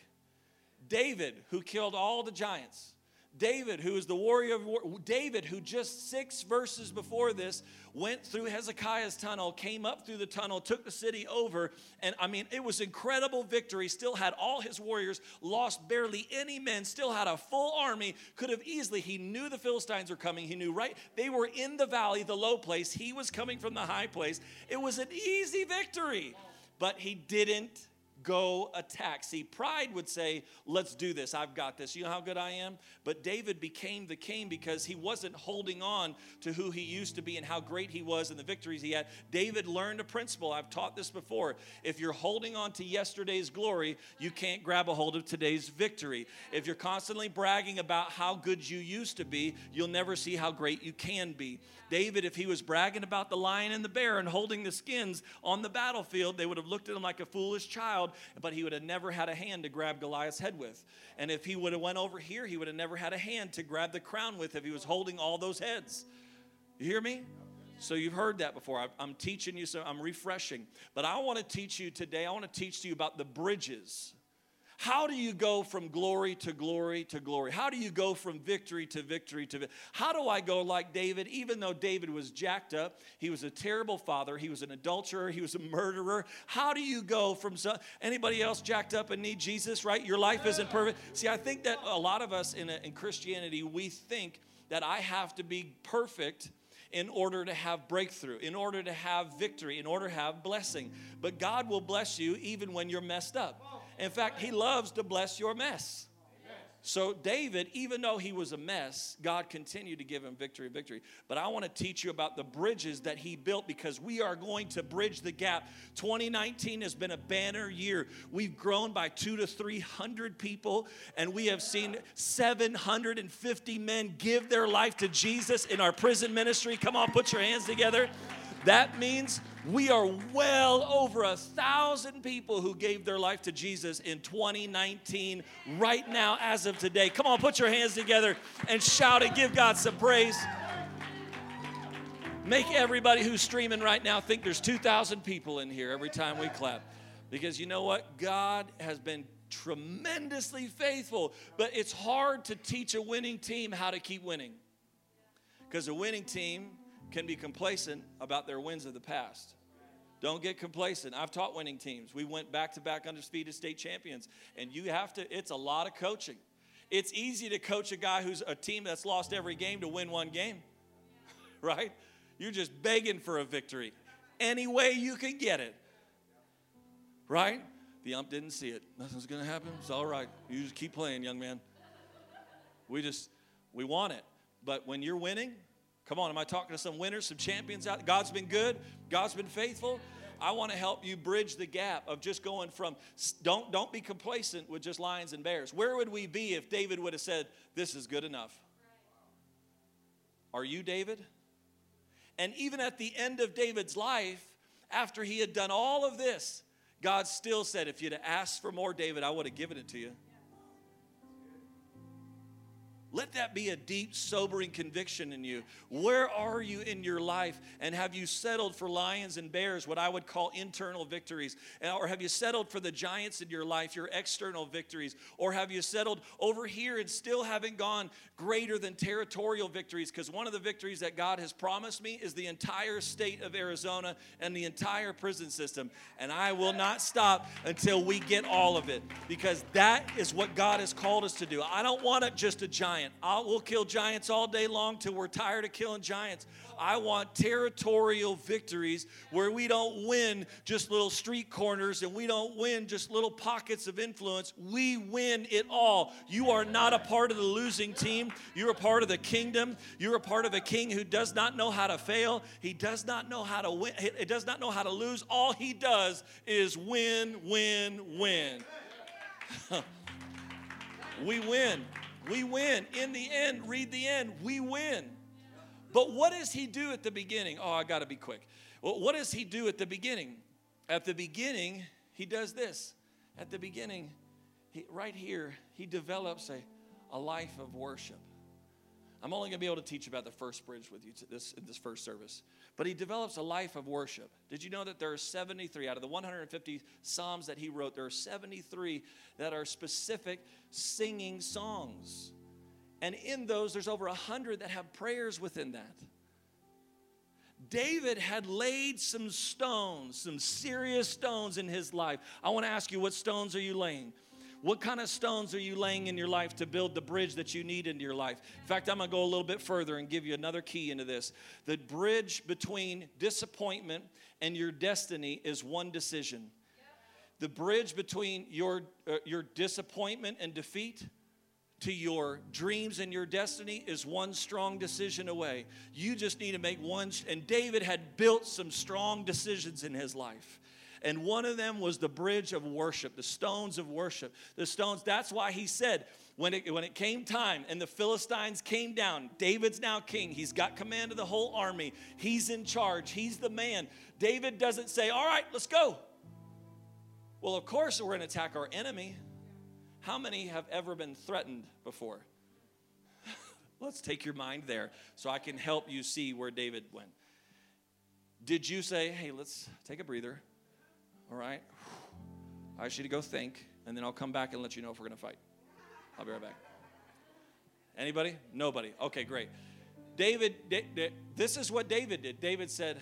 David, 0.87 1.35
who 1.51 1.61
killed 1.61 1.93
all 1.93 2.23
the 2.23 2.31
giants, 2.31 2.93
David, 3.37 3.79
who 3.79 3.95
is 3.95 4.05
the 4.05 4.15
warrior 4.15 4.55
of 4.55 4.65
war, 4.65 4.81
David, 5.05 5.45
who 5.45 5.61
just 5.61 6.09
six 6.09 6.43
verses 6.43 6.91
before 6.91 7.31
this 7.31 7.63
went 7.93 8.25
through 8.25 8.45
Hezekiah's 8.45 9.15
tunnel, 9.15 9.51
came 9.51 9.85
up 9.85 10.05
through 10.05 10.17
the 10.17 10.25
tunnel, 10.25 10.59
took 10.59 10.83
the 10.83 10.91
city 10.91 11.25
over, 11.27 11.71
and 12.01 12.15
I 12.19 12.27
mean, 12.27 12.47
it 12.51 12.63
was 12.63 12.81
incredible 12.81 13.43
victory. 13.43 13.87
Still 13.87 14.15
had 14.15 14.33
all 14.33 14.61
his 14.61 14.79
warriors, 14.79 15.21
lost 15.41 15.87
barely 15.87 16.27
any 16.31 16.59
men, 16.59 16.83
still 16.85 17.13
had 17.13 17.27
a 17.27 17.37
full 17.37 17.73
army, 17.79 18.15
could 18.35 18.49
have 18.49 18.63
easily, 18.63 18.99
he 18.99 19.17
knew 19.17 19.47
the 19.47 19.57
Philistines 19.57 20.09
were 20.09 20.15
coming. 20.15 20.47
He 20.47 20.55
knew, 20.55 20.73
right? 20.73 20.97
They 21.15 21.29
were 21.29 21.49
in 21.53 21.77
the 21.77 21.87
valley, 21.87 22.23
the 22.23 22.35
low 22.35 22.57
place. 22.57 22.91
He 22.91 23.13
was 23.13 23.31
coming 23.31 23.59
from 23.59 23.73
the 23.73 23.81
high 23.81 24.07
place. 24.07 24.41
It 24.67 24.81
was 24.81 24.97
an 24.97 25.07
easy 25.11 25.63
victory, 25.63 26.35
but 26.77 26.99
he 26.99 27.15
didn't 27.15 27.88
go 28.23 28.71
attack. 28.73 29.23
See, 29.23 29.43
pride 29.43 29.93
would 29.93 30.09
say, 30.09 30.43
Let's 30.65 30.95
do 30.95 31.13
this. 31.13 31.33
I've 31.33 31.55
got 31.55 31.77
this. 31.77 31.95
You 31.95 32.03
know 32.03 32.09
how 32.09 32.21
good 32.21 32.37
I 32.37 32.51
am? 32.51 32.77
But 33.03 33.23
David 33.23 33.59
became 33.59 34.07
the 34.07 34.15
king 34.15 34.49
because 34.49 34.85
he 34.85 34.95
wasn't 34.95 35.35
holding 35.35 35.81
on 35.81 36.15
to 36.41 36.53
who 36.53 36.71
he 36.71 36.81
used 36.81 37.15
to 37.15 37.21
be 37.21 37.37
and 37.37 37.45
how 37.45 37.59
great 37.59 37.89
he 37.89 38.01
was 38.01 38.29
and 38.29 38.37
the 38.37 38.43
victories 38.43 38.81
he 38.81 38.91
had. 38.91 39.07
David 39.31 39.67
learned 39.67 39.99
a 39.99 40.03
principle. 40.03 40.51
I've 40.51 40.69
taught 40.69 40.95
this 40.95 41.09
before. 41.09 41.55
If 41.83 41.99
you're 41.99 42.13
holding 42.13 42.55
on 42.55 42.71
to 42.73 42.83
yesterday's 42.83 43.49
glory, 43.49 43.97
you 44.19 44.31
can't 44.31 44.63
grab 44.63 44.89
a 44.89 44.93
hold 44.93 45.15
of 45.15 45.25
today's 45.25 45.69
victory. 45.69 46.27
If 46.51 46.67
you're 46.67 46.75
constantly 46.75 47.29
bragging 47.29 47.79
about 47.79 48.11
how 48.11 48.35
good 48.35 48.67
you 48.67 48.77
used 48.77 49.17
to 49.17 49.25
be, 49.25 49.55
you'll 49.73 49.87
never 49.87 50.15
see 50.15 50.35
how 50.35 50.51
great 50.51 50.83
you 50.83 50.93
can 50.93 51.33
be. 51.33 51.59
David, 51.89 52.23
if 52.23 52.35
he 52.35 52.45
was 52.45 52.61
bragging 52.61 53.03
about 53.03 53.29
the 53.29 53.37
lion 53.37 53.71
and 53.71 53.83
the 53.83 53.89
bear 53.89 54.19
and 54.19 54.27
holding 54.27 54.63
the 54.63 54.71
skins 54.71 55.23
on 55.43 55.61
the 55.61 55.69
battlefield, 55.69 56.37
they 56.37 56.45
would 56.45 56.57
have 56.57 56.67
looked 56.67 56.87
at 56.87 56.95
him 56.95 57.01
like 57.01 57.19
a 57.19 57.25
foolish 57.25 57.67
child, 57.67 58.08
but 58.41 58.53
he 58.53 58.63
would 58.63 58.73
have 58.73 58.83
never 58.83 59.11
had 59.11 59.29
a 59.29 59.35
hand 59.35 59.63
to 59.63 59.69
grab 59.69 59.99
Goliath's 59.99 60.39
head 60.39 60.57
with. 60.57 60.83
And 61.17 61.29
if 61.29 61.45
he 61.45 61.55
would 61.55 61.73
have 61.73 61.81
went 61.81 61.97
over 61.97 62.19
here, 62.19 62.45
he 62.45 62.57
would 62.57 62.67
have 62.67 62.75
never 62.75 62.95
had 62.95 63.13
a 63.13 63.17
hand 63.17 63.53
to 63.53 63.63
grab 63.63 63.91
the 63.91 63.99
crown 63.99 64.37
with 64.37 64.55
if 64.55 64.63
he 64.63 64.71
was 64.71 64.83
holding 64.83 65.19
all 65.19 65.37
those 65.37 65.59
heads. 65.59 66.05
You 66.77 66.85
hear 66.85 67.01
me? 67.01 67.21
So 67.79 67.93
you've 67.93 68.13
heard 68.13 68.39
that 68.39 68.53
before. 68.53 68.85
I'm 68.99 69.13
teaching 69.15 69.55
you, 69.55 69.65
so 69.65 69.81
I'm 69.85 70.01
refreshing. 70.01 70.67
But 70.93 71.05
I 71.05 71.19
want 71.19 71.37
to 71.37 71.43
teach 71.43 71.79
you 71.79 71.91
today, 71.91 72.25
I 72.25 72.31
want 72.31 72.51
to 72.51 72.59
teach 72.59 72.83
you 72.83 72.93
about 72.93 73.17
the 73.17 73.25
bridges 73.25 74.13
how 74.79 75.07
do 75.07 75.13
you 75.13 75.33
go 75.33 75.61
from 75.61 75.89
glory 75.89 76.35
to 76.35 76.53
glory 76.53 77.03
to 77.03 77.19
glory? 77.19 77.51
How 77.51 77.69
do 77.69 77.75
you 77.75 77.91
go 77.91 78.13
from 78.13 78.39
victory 78.39 78.85
to 78.87 79.01
victory 79.01 79.45
to 79.47 79.59
victory? 79.59 79.77
How 79.91 80.13
do 80.13 80.29
I 80.29 80.39
go 80.39 80.61
like 80.61 80.93
David? 80.93 81.27
Even 81.27 81.59
though 81.59 81.73
David 81.73 82.09
was 82.09 82.31
jacked 82.31 82.73
up, 82.73 83.01
he 83.17 83.29
was 83.29 83.43
a 83.43 83.49
terrible 83.49 83.97
father, 83.97 84.37
he 84.37 84.47
was 84.47 84.61
an 84.61 84.71
adulterer, 84.71 85.31
he 85.31 85.41
was 85.41 85.53
a 85.53 85.59
murderer. 85.59 86.23
How 86.45 86.71
do 86.71 86.79
you 86.79 87.01
go 87.01 87.35
from 87.35 87.57
so, 87.57 87.75
anybody 88.01 88.41
else 88.41 88.61
jacked 88.61 88.93
up 88.93 89.09
and 89.09 89.21
need 89.21 89.37
Jesus, 89.37 89.83
right? 89.83 90.03
Your 90.03 90.17
life 90.17 90.45
isn't 90.45 90.69
perfect. 90.69 90.97
See, 91.11 91.27
I 91.27 91.35
think 91.35 91.65
that 91.65 91.79
a 91.85 91.99
lot 91.99 92.21
of 92.21 92.31
us 92.31 92.53
in, 92.53 92.69
a, 92.69 92.79
in 92.81 92.93
Christianity, 92.93 93.63
we 93.63 93.89
think 93.89 94.39
that 94.69 94.81
I 94.81 94.99
have 94.99 95.35
to 95.35 95.43
be 95.43 95.75
perfect 95.83 96.51
in 96.93 97.09
order 97.09 97.43
to 97.43 97.53
have 97.53 97.89
breakthrough, 97.89 98.37
in 98.37 98.55
order 98.55 98.81
to 98.81 98.93
have 98.93 99.37
victory, 99.37 99.77
in 99.77 99.85
order 99.85 100.07
to 100.07 100.13
have 100.13 100.41
blessing. 100.41 100.93
But 101.19 101.37
God 101.37 101.67
will 101.67 101.81
bless 101.81 102.17
you 102.17 102.37
even 102.37 102.71
when 102.71 102.89
you're 102.89 103.01
messed 103.01 103.35
up. 103.35 103.78
In 103.99 104.11
fact, 104.11 104.39
He 104.39 104.51
loves 104.51 104.91
to 104.91 105.03
bless 105.03 105.39
your 105.39 105.53
mess. 105.53 106.09
So, 106.81 107.13
David, 107.13 107.67
even 107.73 107.99
though 108.01 108.17
he 108.17 108.31
was 108.31 108.53
a 108.53 108.57
mess, 108.57 109.17
God 109.21 109.49
continued 109.49 109.97
to 109.99 110.05
give 110.05 110.23
him 110.23 110.35
victory, 110.35 110.69
victory. 110.69 111.01
But 111.27 111.37
I 111.37 111.47
want 111.47 111.65
to 111.65 111.69
teach 111.69 112.05
you 112.05 112.09
about 112.09 112.37
the 112.37 112.43
bridges 112.43 113.01
that 113.01 113.17
he 113.17 113.35
built 113.35 113.67
because 113.67 113.99
we 113.99 114.21
are 114.21 114.35
going 114.35 114.69
to 114.69 114.83
bridge 114.83 115.21
the 115.21 115.33
gap. 115.33 115.67
2019 115.95 116.81
has 116.81 116.95
been 116.95 117.11
a 117.11 117.17
banner 117.17 117.69
year. 117.69 118.07
We've 118.31 118.57
grown 118.57 118.93
by 118.93 119.09
two 119.09 119.35
to 119.35 119.45
300 119.45 120.39
people, 120.39 120.87
and 121.17 121.33
we 121.33 121.47
have 121.47 121.61
seen 121.61 121.97
750 122.15 123.79
men 123.79 124.15
give 124.17 124.49
their 124.49 124.67
life 124.67 124.95
to 124.97 125.09
Jesus 125.09 125.65
in 125.65 125.81
our 125.81 125.91
prison 125.91 126.33
ministry. 126.33 126.77
Come 126.77 126.95
on, 126.95 127.11
put 127.11 127.33
your 127.33 127.41
hands 127.41 127.65
together. 127.65 128.09
That 128.65 128.99
means 128.99 129.39
we 129.65 129.89
are 129.89 130.09
well 130.33 130.83
over 130.83 131.23
a 131.23 131.37
thousand 131.37 132.23
people 132.23 132.61
who 132.61 132.75
gave 132.75 133.05
their 133.05 133.19
life 133.19 133.41
to 133.43 133.51
Jesus 133.51 133.99
in 133.99 134.19
2019, 134.19 135.43
right 135.77 136.07
now, 136.09 136.37
as 136.41 136.65
of 136.65 136.77
today. 136.77 137.09
Come 137.09 137.25
on, 137.25 137.39
put 137.39 137.59
your 137.59 137.69
hands 137.69 137.95
together 137.95 138.35
and 138.67 138.81
shout 138.81 139.21
it. 139.23 139.33
Give 139.35 139.53
God 139.55 139.77
some 139.77 139.95
praise. 139.97 140.37
Make 142.45 142.71
everybody 142.71 143.23
who's 143.23 143.41
streaming 143.41 143.79
right 143.79 144.03
now 144.03 144.19
think 144.19 144.43
there's 144.43 144.61
2,000 144.61 145.23
people 145.23 145.59
in 145.59 145.69
here 145.69 145.91
every 145.91 146.09
time 146.09 146.37
we 146.37 146.47
clap. 146.47 146.81
Because 147.29 147.59
you 147.59 147.67
know 147.67 147.83
what? 147.83 148.17
God 148.17 148.65
has 148.79 148.97
been 148.97 149.25
tremendously 149.49 150.67
faithful, 150.67 151.33
but 151.57 151.71
it's 151.75 151.91
hard 151.91 152.45
to 152.45 152.55
teach 152.55 152.95
a 152.95 153.01
winning 153.01 153.37
team 153.37 153.71
how 153.71 153.91
to 153.91 153.99
keep 153.99 154.23
winning. 154.23 154.53
Because 155.69 155.87
a 155.87 155.93
winning 155.93 156.23
team 156.23 156.71
can 157.11 157.25
be 157.25 157.35
complacent 157.35 158.03
about 158.21 158.47
their 158.47 158.59
wins 158.59 158.85
of 158.85 158.93
the 158.93 158.99
past. 158.99 159.55
Don't 160.21 160.41
get 160.41 160.59
complacent. 160.59 161.15
I've 161.15 161.31
taught 161.31 161.55
winning 161.55 161.77
teams. 161.77 162.13
We 162.13 162.25
went 162.25 162.51
back 162.51 162.73
to 162.73 162.81
back 162.81 163.07
under 163.07 163.21
speed 163.21 163.47
undisputed 163.47 163.55
state 163.55 163.77
champions, 163.77 164.27
and 164.57 164.71
you 164.71 164.91
have 164.91 165.13
to, 165.13 165.35
it's 165.35 165.51
a 165.51 165.55
lot 165.55 165.87
of 165.87 165.95
coaching. 165.95 166.35
It's 166.91 167.13
easy 167.13 167.49
to 167.49 167.59
coach 167.59 167.91
a 167.91 167.97
guy 167.97 168.21
who's 168.21 168.43
a 168.45 168.55
team 168.55 168.83
that's 168.83 169.05
lost 169.05 169.31
every 169.31 169.55
game 169.55 169.81
to 169.81 169.87
win 169.87 170.11
one 170.11 170.29
game, 170.29 170.61
right? 171.61 171.91
You're 172.37 172.51
just 172.51 172.81
begging 172.81 173.19
for 173.19 173.37
a 173.37 173.45
victory 173.45 173.93
any 174.39 174.67
way 174.67 174.91
you 174.91 175.15
can 175.15 175.37
get 175.37 175.59
it, 175.59 175.75
right? 177.27 177.61
The 178.03 178.13
ump 178.13 178.29
didn't 178.29 178.51
see 178.51 178.69
it. 178.69 178.81
Nothing's 178.97 179.25
going 179.25 179.41
to 179.41 179.47
happen. 179.47 179.69
It's 179.79 179.89
all 179.89 180.05
right. 180.05 180.29
You 180.49 180.63
just 180.63 180.75
keep 180.75 180.93
playing, 180.93 181.23
young 181.23 181.37
man. 181.37 181.59
We 182.87 183.01
just, 183.01 183.29
we 183.73 183.83
want 183.83 184.13
it. 184.13 184.23
But 184.63 184.87
when 184.87 185.01
you're 185.01 185.17
winning, 185.17 185.51
Come 186.09 186.17
on, 186.17 186.31
am 186.31 186.39
I 186.39 186.43
talking 186.43 186.71
to 186.71 186.77
some 186.79 186.97
winners, 186.97 187.27
some 187.27 187.37
champions 187.37 187.85
out? 187.85 188.03
God's 188.03 188.31
been 188.31 188.47
good, 188.47 188.77
God's 189.11 189.35
been 189.35 189.45
faithful. 189.45 189.99
I 190.41 190.53
want 190.53 190.71
to 190.71 190.77
help 190.77 191.05
you 191.05 191.15
bridge 191.15 191.55
the 191.55 191.67
gap 191.67 192.07
of 192.07 192.19
just 192.19 192.41
going 192.41 192.71
from 192.71 192.95
don't 193.43 193.71
don't 193.71 193.93
be 193.93 194.01
complacent 194.01 194.67
with 194.67 194.81
just 194.81 194.99
lions 194.99 195.33
and 195.33 195.43
bears. 195.43 195.71
Where 195.71 195.95
would 195.95 196.09
we 196.09 196.25
be 196.25 196.55
if 196.55 196.67
David 196.67 196.97
would 196.97 197.13
have 197.13 197.21
said, 197.21 197.45
"This 197.75 197.93
is 197.93 198.07
good 198.07 198.23
enough"? 198.23 198.59
Are 200.51 200.63
you 200.63 200.81
David? 200.81 201.23
And 202.39 202.55
even 202.55 202.79
at 202.79 202.97
the 202.97 203.15
end 203.15 203.39
of 203.39 203.53
David's 203.53 203.95
life, 203.95 204.43
after 204.89 205.23
he 205.23 205.37
had 205.37 205.53
done 205.53 205.69
all 205.69 206.05
of 206.05 206.17
this, 206.17 206.63
God 207.03 207.27
still 207.27 207.63
said, 207.63 207.87
"If 207.87 208.01
you'd 208.01 208.13
asked 208.13 208.63
for 208.63 208.71
more, 208.71 208.95
David, 208.95 209.21
I 209.21 209.29
would 209.29 209.45
have 209.45 209.55
given 209.55 209.77
it 209.77 209.89
to 209.89 209.99
you." 209.99 210.15
Let 213.11 213.31
that 213.31 213.55
be 213.55 213.69
a 213.69 213.75
deep, 213.75 214.13
sobering 214.13 214.69
conviction 214.69 215.33
in 215.33 215.43
you. 215.43 215.63
Where 215.89 216.29
are 216.29 216.61
you 216.61 216.81
in 216.81 217.03
your 217.03 217.19
life? 217.19 217.59
And 217.79 217.95
have 217.95 218.13
you 218.13 218.27
settled 218.27 218.75
for 218.75 218.87
lions 218.87 219.37
and 219.37 219.51
bears, 219.51 219.87
what 219.87 219.97
I 219.97 220.07
would 220.07 220.27
call 220.27 220.51
internal 220.53 221.05
victories? 221.05 221.55
Or 221.81 222.05
have 222.05 222.21
you 222.21 222.27
settled 222.27 222.69
for 222.69 222.79
the 222.79 222.91
giants 222.91 223.41
in 223.41 223.49
your 223.49 223.65
life, 223.65 223.95
your 223.95 224.09
external 224.13 224.67
victories? 224.67 225.15
Or 225.37 225.51
have 225.51 225.71
you 225.71 225.81
settled 225.81 226.21
over 226.39 226.67
here 226.67 226.99
and 226.99 227.09
still 227.09 227.43
haven't 227.43 227.77
gone 227.77 228.11
greater 228.37 228.77
than 228.77 228.93
territorial 228.93 229.69
victories? 229.69 230.11
Because 230.11 230.29
one 230.29 230.45
of 230.45 230.53
the 230.53 230.59
victories 230.59 230.99
that 230.99 231.17
God 231.17 231.39
has 231.39 231.51
promised 231.51 232.03
me 232.03 232.19
is 232.21 232.35
the 232.35 232.45
entire 232.45 233.01
state 233.01 233.41
of 233.41 233.55
Arizona 233.55 234.15
and 234.39 234.55
the 234.55 234.65
entire 234.65 235.13
prison 235.13 235.49
system. 235.49 235.89
And 236.19 236.31
I 236.31 236.51
will 236.51 236.73
not 236.73 237.01
stop 237.01 237.49
until 237.65 238.03
we 238.03 238.19
get 238.19 238.45
all 238.45 238.77
of 238.77 238.87
it, 238.89 239.01
because 239.27 239.65
that 239.73 240.03
is 240.15 240.31
what 240.31 240.53
God 240.53 240.79
has 240.79 240.93
called 240.93 241.23
us 241.23 241.33
to 241.35 241.47
do. 241.47 241.63
I 241.63 241.81
don't 241.81 242.03
want 242.03 242.23
it 242.23 242.35
just 242.35 242.61
a 242.61 242.67
giant 242.67 242.98
giant. 242.99 243.13
I'll, 243.23 243.45
we'll 243.45 243.59
kill 243.59 243.85
giants 243.85 244.29
all 244.29 244.47
day 244.47 244.67
long 244.67 244.97
till 244.97 245.13
we're 245.13 245.27
tired 245.27 245.63
of 245.63 245.71
killing 245.71 246.01
giants. 246.01 246.45
I 246.77 246.97
want 246.97 247.35
territorial 247.35 248.35
victories 248.35 249.05
where 249.31 249.51
we 249.51 249.67
don't 249.67 250.07
win 250.07 250.45
just 250.65 250.91
little 250.91 251.09
street 251.09 251.49
corners 251.49 252.03
and 252.03 252.13
we 252.13 252.25
don't 252.27 252.57
win 252.57 252.87
just 252.87 253.11
little 253.11 253.31
pockets 253.31 253.87
of 253.87 253.99
influence. 253.99 254.53
We 254.57 254.97
win 254.97 255.47
it 255.49 255.65
all. 255.69 256.13
You 256.27 256.51
are 256.51 256.65
not 256.65 256.93
a 256.93 256.99
part 256.99 257.31
of 257.31 257.37
the 257.37 257.43
losing 257.43 257.93
team. 257.93 258.31
You're 258.55 258.71
a 258.71 258.75
part 258.75 259.03
of 259.03 259.09
the 259.09 259.17
kingdom. 259.17 259.77
You're 259.97 260.15
a 260.15 260.21
part 260.21 260.45
of 260.45 260.53
a 260.53 260.61
king 260.61 260.89
who 260.89 261.03
does 261.03 261.35
not 261.35 261.57
know 261.57 261.71
how 261.71 261.87
to 261.87 261.97
fail. 261.97 262.43
He 262.61 262.73
does 262.73 263.05
not 263.05 263.29
know 263.29 263.43
how 263.43 263.61
to 263.61 263.71
win. 263.71 263.93
He 264.17 264.25
does 264.25 264.45
not 264.45 264.59
know 264.59 264.71
how 264.71 264.83
to 264.83 264.91
lose. 264.91 265.23
All 265.29 265.53
he 265.53 265.73
does 265.73 266.23
is 266.47 266.77
win, 266.77 267.35
win, 267.43 268.17
win. 268.17 268.63
we 271.25 271.39
win. 271.41 271.85
We 272.27 272.43
win. 272.43 272.85
In 272.99 273.11
the 273.13 273.29
end, 273.31 273.67
read 273.67 273.91
the 273.91 274.07
end, 274.07 274.33
we 274.41 274.59
win. 274.59 275.05
But 275.93 276.13
what 276.13 276.33
does 276.33 276.51
he 276.51 276.67
do 276.67 276.91
at 276.91 277.03
the 277.03 277.11
beginning? 277.11 277.57
Oh, 277.61 277.71
I 277.71 277.83
got 277.83 277.99
to 277.99 278.05
be 278.05 278.15
quick. 278.15 278.47
Well, 278.81 278.99
what 278.99 279.15
does 279.15 279.31
he 279.31 279.43
do 279.43 279.67
at 279.67 279.77
the 279.77 279.85
beginning? 279.85 280.35
At 280.87 281.05
the 281.05 281.13
beginning, 281.13 281.83
he 282.13 282.25
does 282.25 282.53
this. 282.53 282.93
At 283.37 283.51
the 283.51 283.57
beginning, 283.57 284.11
he, 284.71 284.85
right 284.89 285.15
here, 285.15 285.53
he 285.73 285.85
develops 285.85 286.49
a, 286.49 286.57
a 287.11 287.19
life 287.19 287.57
of 287.59 287.75
worship. 287.75 288.19
I'm 289.21 289.33
only 289.33 289.49
going 289.49 289.57
to 289.57 289.59
be 289.59 289.65
able 289.65 289.75
to 289.77 289.81
teach 289.81 290.07
about 290.07 290.23
the 290.23 290.31
first 290.31 290.65
bridge 290.65 290.89
with 290.91 291.05
you 291.05 291.11
this, 291.29 291.53
in 291.57 291.65
this 291.65 291.77
first 291.77 292.05
service. 292.05 292.41
But 292.77 292.87
he 292.87 292.93
develops 292.93 293.35
a 293.35 293.41
life 293.41 293.75
of 293.75 293.87
worship. 293.87 294.31
Did 294.49 294.63
you 294.63 294.69
know 294.69 294.85
that 294.85 294.97
there 294.97 295.11
are 295.11 295.17
73 295.17 295.89
out 295.89 295.97
of 295.97 296.01
the 296.01 296.07
150 296.07 296.81
Psalms 297.01 297.47
that 297.47 297.57
he 297.57 297.67
wrote, 297.69 297.95
there 297.95 298.05
are 298.05 298.09
73 298.09 299.03
that 299.37 299.51
are 299.51 299.65
specific 299.65 300.39
singing 300.71 301.41
songs. 301.41 302.31
And 303.01 303.13
in 303.15 303.45
those, 303.45 303.73
there's 303.73 303.87
over 303.87 304.05
100 304.05 304.61
that 304.61 304.69
have 304.69 304.91
prayers 304.93 305.39
within 305.39 305.73
that. 305.73 305.95
David 307.69 308.17
had 308.17 308.47
laid 308.47 308.99
some 308.99 309.29
stones, 309.29 310.21
some 310.21 310.39
serious 310.39 311.09
stones 311.09 311.57
in 311.57 311.67
his 311.67 311.93
life. 311.93 312.19
I 312.43 312.49
want 312.49 312.65
to 312.65 312.71
ask 312.71 312.91
you, 312.91 312.99
what 312.99 313.13
stones 313.13 313.55
are 313.55 313.61
you 313.61 313.77
laying? 313.77 314.13
What 314.61 314.81
kind 314.81 314.99
of 314.99 315.07
stones 315.07 315.55
are 315.55 315.59
you 315.59 315.75
laying 315.75 316.07
in 316.07 316.17
your 316.17 316.27
life 316.27 316.55
to 316.57 316.65
build 316.65 316.93
the 316.93 317.01
bridge 317.01 317.35
that 317.35 317.55
you 317.55 317.63
need 317.63 317.87
into 317.87 318.03
your 318.03 318.15
life? 318.15 318.41
In 318.61 318.67
fact, 318.67 318.89
I'm 318.89 318.97
going 318.97 319.09
to 319.09 319.15
go 319.15 319.23
a 319.23 319.25
little 319.25 319.43
bit 319.43 319.61
further 319.61 319.97
and 319.97 320.09
give 320.09 320.25
you 320.25 320.33
another 320.33 320.61
key 320.61 320.91
into 320.91 321.05
this. 321.05 321.31
The 321.65 321.77
bridge 321.77 322.45
between 322.45 323.07
disappointment 323.19 324.03
and 324.41 324.57
your 324.57 324.71
destiny 324.71 325.39
is 325.45 325.63
one 325.63 325.91
decision. 325.91 326.51
the 327.39 327.47
bridge 327.47 327.95
between 327.95 328.47
your, 328.49 328.83
uh, 329.07 329.17
your 329.23 329.43
disappointment 329.43 330.37
and 330.41 330.53
defeat 330.53 331.07
to 331.79 331.93
your 331.93 332.41
dreams 332.51 332.99
and 332.99 333.13
your 333.13 333.25
destiny 333.25 333.83
is 333.87 334.05
one 334.05 334.33
strong 334.33 334.77
decision 334.77 335.29
away. 335.29 335.65
You 335.93 336.15
just 336.15 336.41
need 336.41 336.51
to 336.51 336.59
make 336.59 336.81
one. 336.81 337.11
And 337.29 337.47
David 337.47 337.81
had 337.81 338.17
built 338.17 338.45
some 338.45 338.71
strong 338.71 339.23
decisions 339.23 339.85
in 339.85 339.93
his 339.93 340.15
life. 340.15 340.59
And 341.01 341.23
one 341.23 341.45
of 341.45 341.57
them 341.57 341.79
was 341.79 341.97
the 341.97 342.09
bridge 342.09 342.53
of 342.53 342.65
worship, 342.65 343.15
the 343.15 343.23
stones 343.23 343.77
of 343.77 343.89
worship. 343.89 344.33
The 344.55 344.65
stones, 344.65 345.03
that's 345.03 345.31
why 345.31 345.51
he 345.51 345.67
said, 345.67 346.05
when 346.35 346.53
it, 346.53 346.73
when 346.73 346.83
it 346.83 346.95
came 346.95 347.25
time 347.25 347.65
and 347.67 347.81
the 347.81 347.87
Philistines 347.87 348.61
came 348.61 348.93
down, 348.93 349.29
David's 349.37 349.79
now 349.79 349.99
king. 349.99 350.31
He's 350.31 350.53
got 350.53 350.75
command 350.75 351.11
of 351.11 351.17
the 351.17 351.25
whole 351.25 351.53
army. 351.55 351.93
He's 352.17 352.49
in 352.49 352.65
charge. 352.65 353.11
He's 353.11 353.37
the 353.37 353.49
man. 353.49 353.87
David 354.19 354.57
doesn't 354.57 354.89
say, 354.89 355.09
All 355.09 355.25
right, 355.25 355.43
let's 355.51 355.67
go. 355.67 355.97
Well, 357.41 357.55
of 357.55 357.65
course, 357.65 358.01
we're 358.01 358.07
going 358.07 358.19
to 358.19 358.25
attack 358.25 358.55
our 358.55 358.69
enemy. 358.71 359.15
How 360.01 360.17
many 360.17 360.47
have 360.47 360.65
ever 360.71 360.95
been 360.95 361.15
threatened 361.15 361.65
before? 361.83 362.19
Let's 363.79 364.01
take 364.01 364.25
your 364.25 364.33
mind 364.33 364.63
there 364.65 364.91
so 365.15 365.29
I 365.29 365.39
can 365.39 365.57
help 365.57 365.89
you 365.89 366.03
see 366.03 366.33
where 366.33 366.51
David 366.51 366.85
went. 366.91 367.09
Did 368.43 368.67
you 368.67 368.81
say, 368.81 369.09
hey, 369.09 369.31
let's 369.31 369.69
take 369.85 369.99
a 369.99 370.03
breather? 370.03 370.41
All 371.31 371.37
right. 371.37 371.61
I 372.79 372.87
should 372.87 372.99
you 372.99 373.03
to 373.03 373.09
go 373.09 373.21
think, 373.21 373.67
and 373.85 373.95
then 373.95 374.03
I'll 374.03 374.11
come 374.11 374.31
back 374.31 374.53
and 374.53 374.61
let 374.61 374.75
you 374.75 374.81
know 374.81 374.91
if 374.91 374.99
we're 374.99 375.07
going 375.07 375.17
to 375.17 375.21
fight. 375.21 375.37
I'll 376.17 376.25
be 376.25 376.31
right 376.31 376.41
back. 376.41 376.55
Anybody? 377.97 378.35
Nobody. 378.53 378.93
Okay, 379.01 379.23
great. 379.23 379.49
David, 380.15 380.55
this 381.35 381.57
is 381.57 381.71
what 381.71 381.87
David 381.87 382.23
did. 382.23 382.39
David 382.39 382.71
said, 382.71 382.97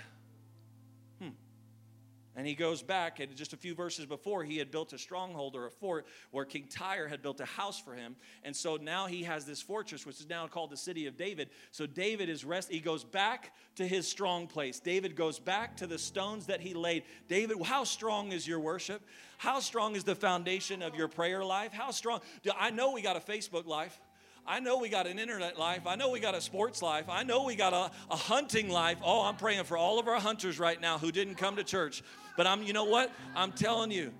and 2.38 2.46
he 2.46 2.54
goes 2.54 2.84
back, 2.84 3.20
and 3.20 3.36
just 3.36 3.54
a 3.54 3.58
few 3.58 3.74
verses 3.74 4.06
before, 4.06 4.44
he 4.44 4.60
had 4.60 4.70
built 4.70 4.94
a 4.94 4.98
stronghold 5.00 5.56
or 5.56 5.66
a 5.66 5.72
fort 5.72 6.06
where 6.30 6.46
King 6.46 6.68
Tyre 6.70 7.08
had 7.08 7.24
built 7.24 7.40
a 7.40 7.46
house 7.46 7.80
for 7.80 7.96
him. 7.96 8.16
And 8.44 8.56
so 8.56 8.76
now 8.76 9.08
he 9.08 9.24
has 9.24 9.44
this 9.44 9.60
fortress, 9.60 10.06
which 10.06 10.20
is 10.20 10.30
now 10.30 10.46
called 10.46 10.70
the 10.70 10.78
city 10.78 11.08
of 11.08 11.18
David. 11.18 11.50
So 11.72 11.88
David 11.88 12.30
is 12.30 12.46
rest. 12.46 12.72
He 12.72 12.80
goes 12.80 13.04
back 13.04 13.56
to 13.78 13.88
his 13.88 14.08
strong 14.08 14.46
place. 14.46 14.80
David 14.80 15.16
goes 15.16 15.40
back 15.40 15.78
to 15.78 15.88
the 15.88 15.98
stones 15.98 16.46
that 16.46 16.62
he 16.62 16.76
laid. 16.76 17.04
David, 17.28 17.58
how 17.64 17.84
strong 17.84 18.32
is 18.32 18.48
your 18.48 18.60
worship? 18.60 19.02
How 19.40 19.60
strong 19.60 19.96
is 19.96 20.04
the 20.04 20.16
foundation 20.16 20.84
of 20.84 20.94
your 20.94 21.08
prayer 21.08 21.44
life? 21.44 21.74
How 21.74 21.90
strong? 21.90 22.22
I 22.60 22.70
know 22.70 22.92
we 22.92 23.02
got 23.02 23.18
a 23.18 23.20
Facebook 23.20 23.66
life. 23.66 24.00
I 24.48 24.62
know 24.62 24.78
we 24.78 24.88
got 24.88 25.08
an 25.08 25.20
internet 25.20 25.60
life. 25.60 25.82
I 25.86 25.96
know 25.96 26.10
we 26.10 26.22
got 26.22 26.34
a 26.34 26.40
sports 26.40 26.82
life. 26.82 27.06
I 27.10 27.24
know 27.24 27.44
we 27.44 27.56
got 27.56 27.74
a, 27.74 27.92
a 28.10 28.16
hunting 28.16 28.70
life. 28.70 28.98
Oh, 29.04 29.24
I'm 29.24 29.36
praying 29.36 29.66
for 29.66 29.76
all 29.76 30.00
of 30.00 30.08
our 30.08 30.20
hunters 30.20 30.58
right 30.58 30.80
now 30.80 30.98
who 30.98 31.12
didn't 31.12 31.36
come 31.36 31.58
to 31.58 31.66
church. 31.66 32.02
But 32.38 32.48
I'm, 32.48 32.64
you 32.64 32.72
know 32.72 32.86
what? 32.86 33.12
I'm 33.36 33.52
telling 33.52 33.92
you, 33.92 34.14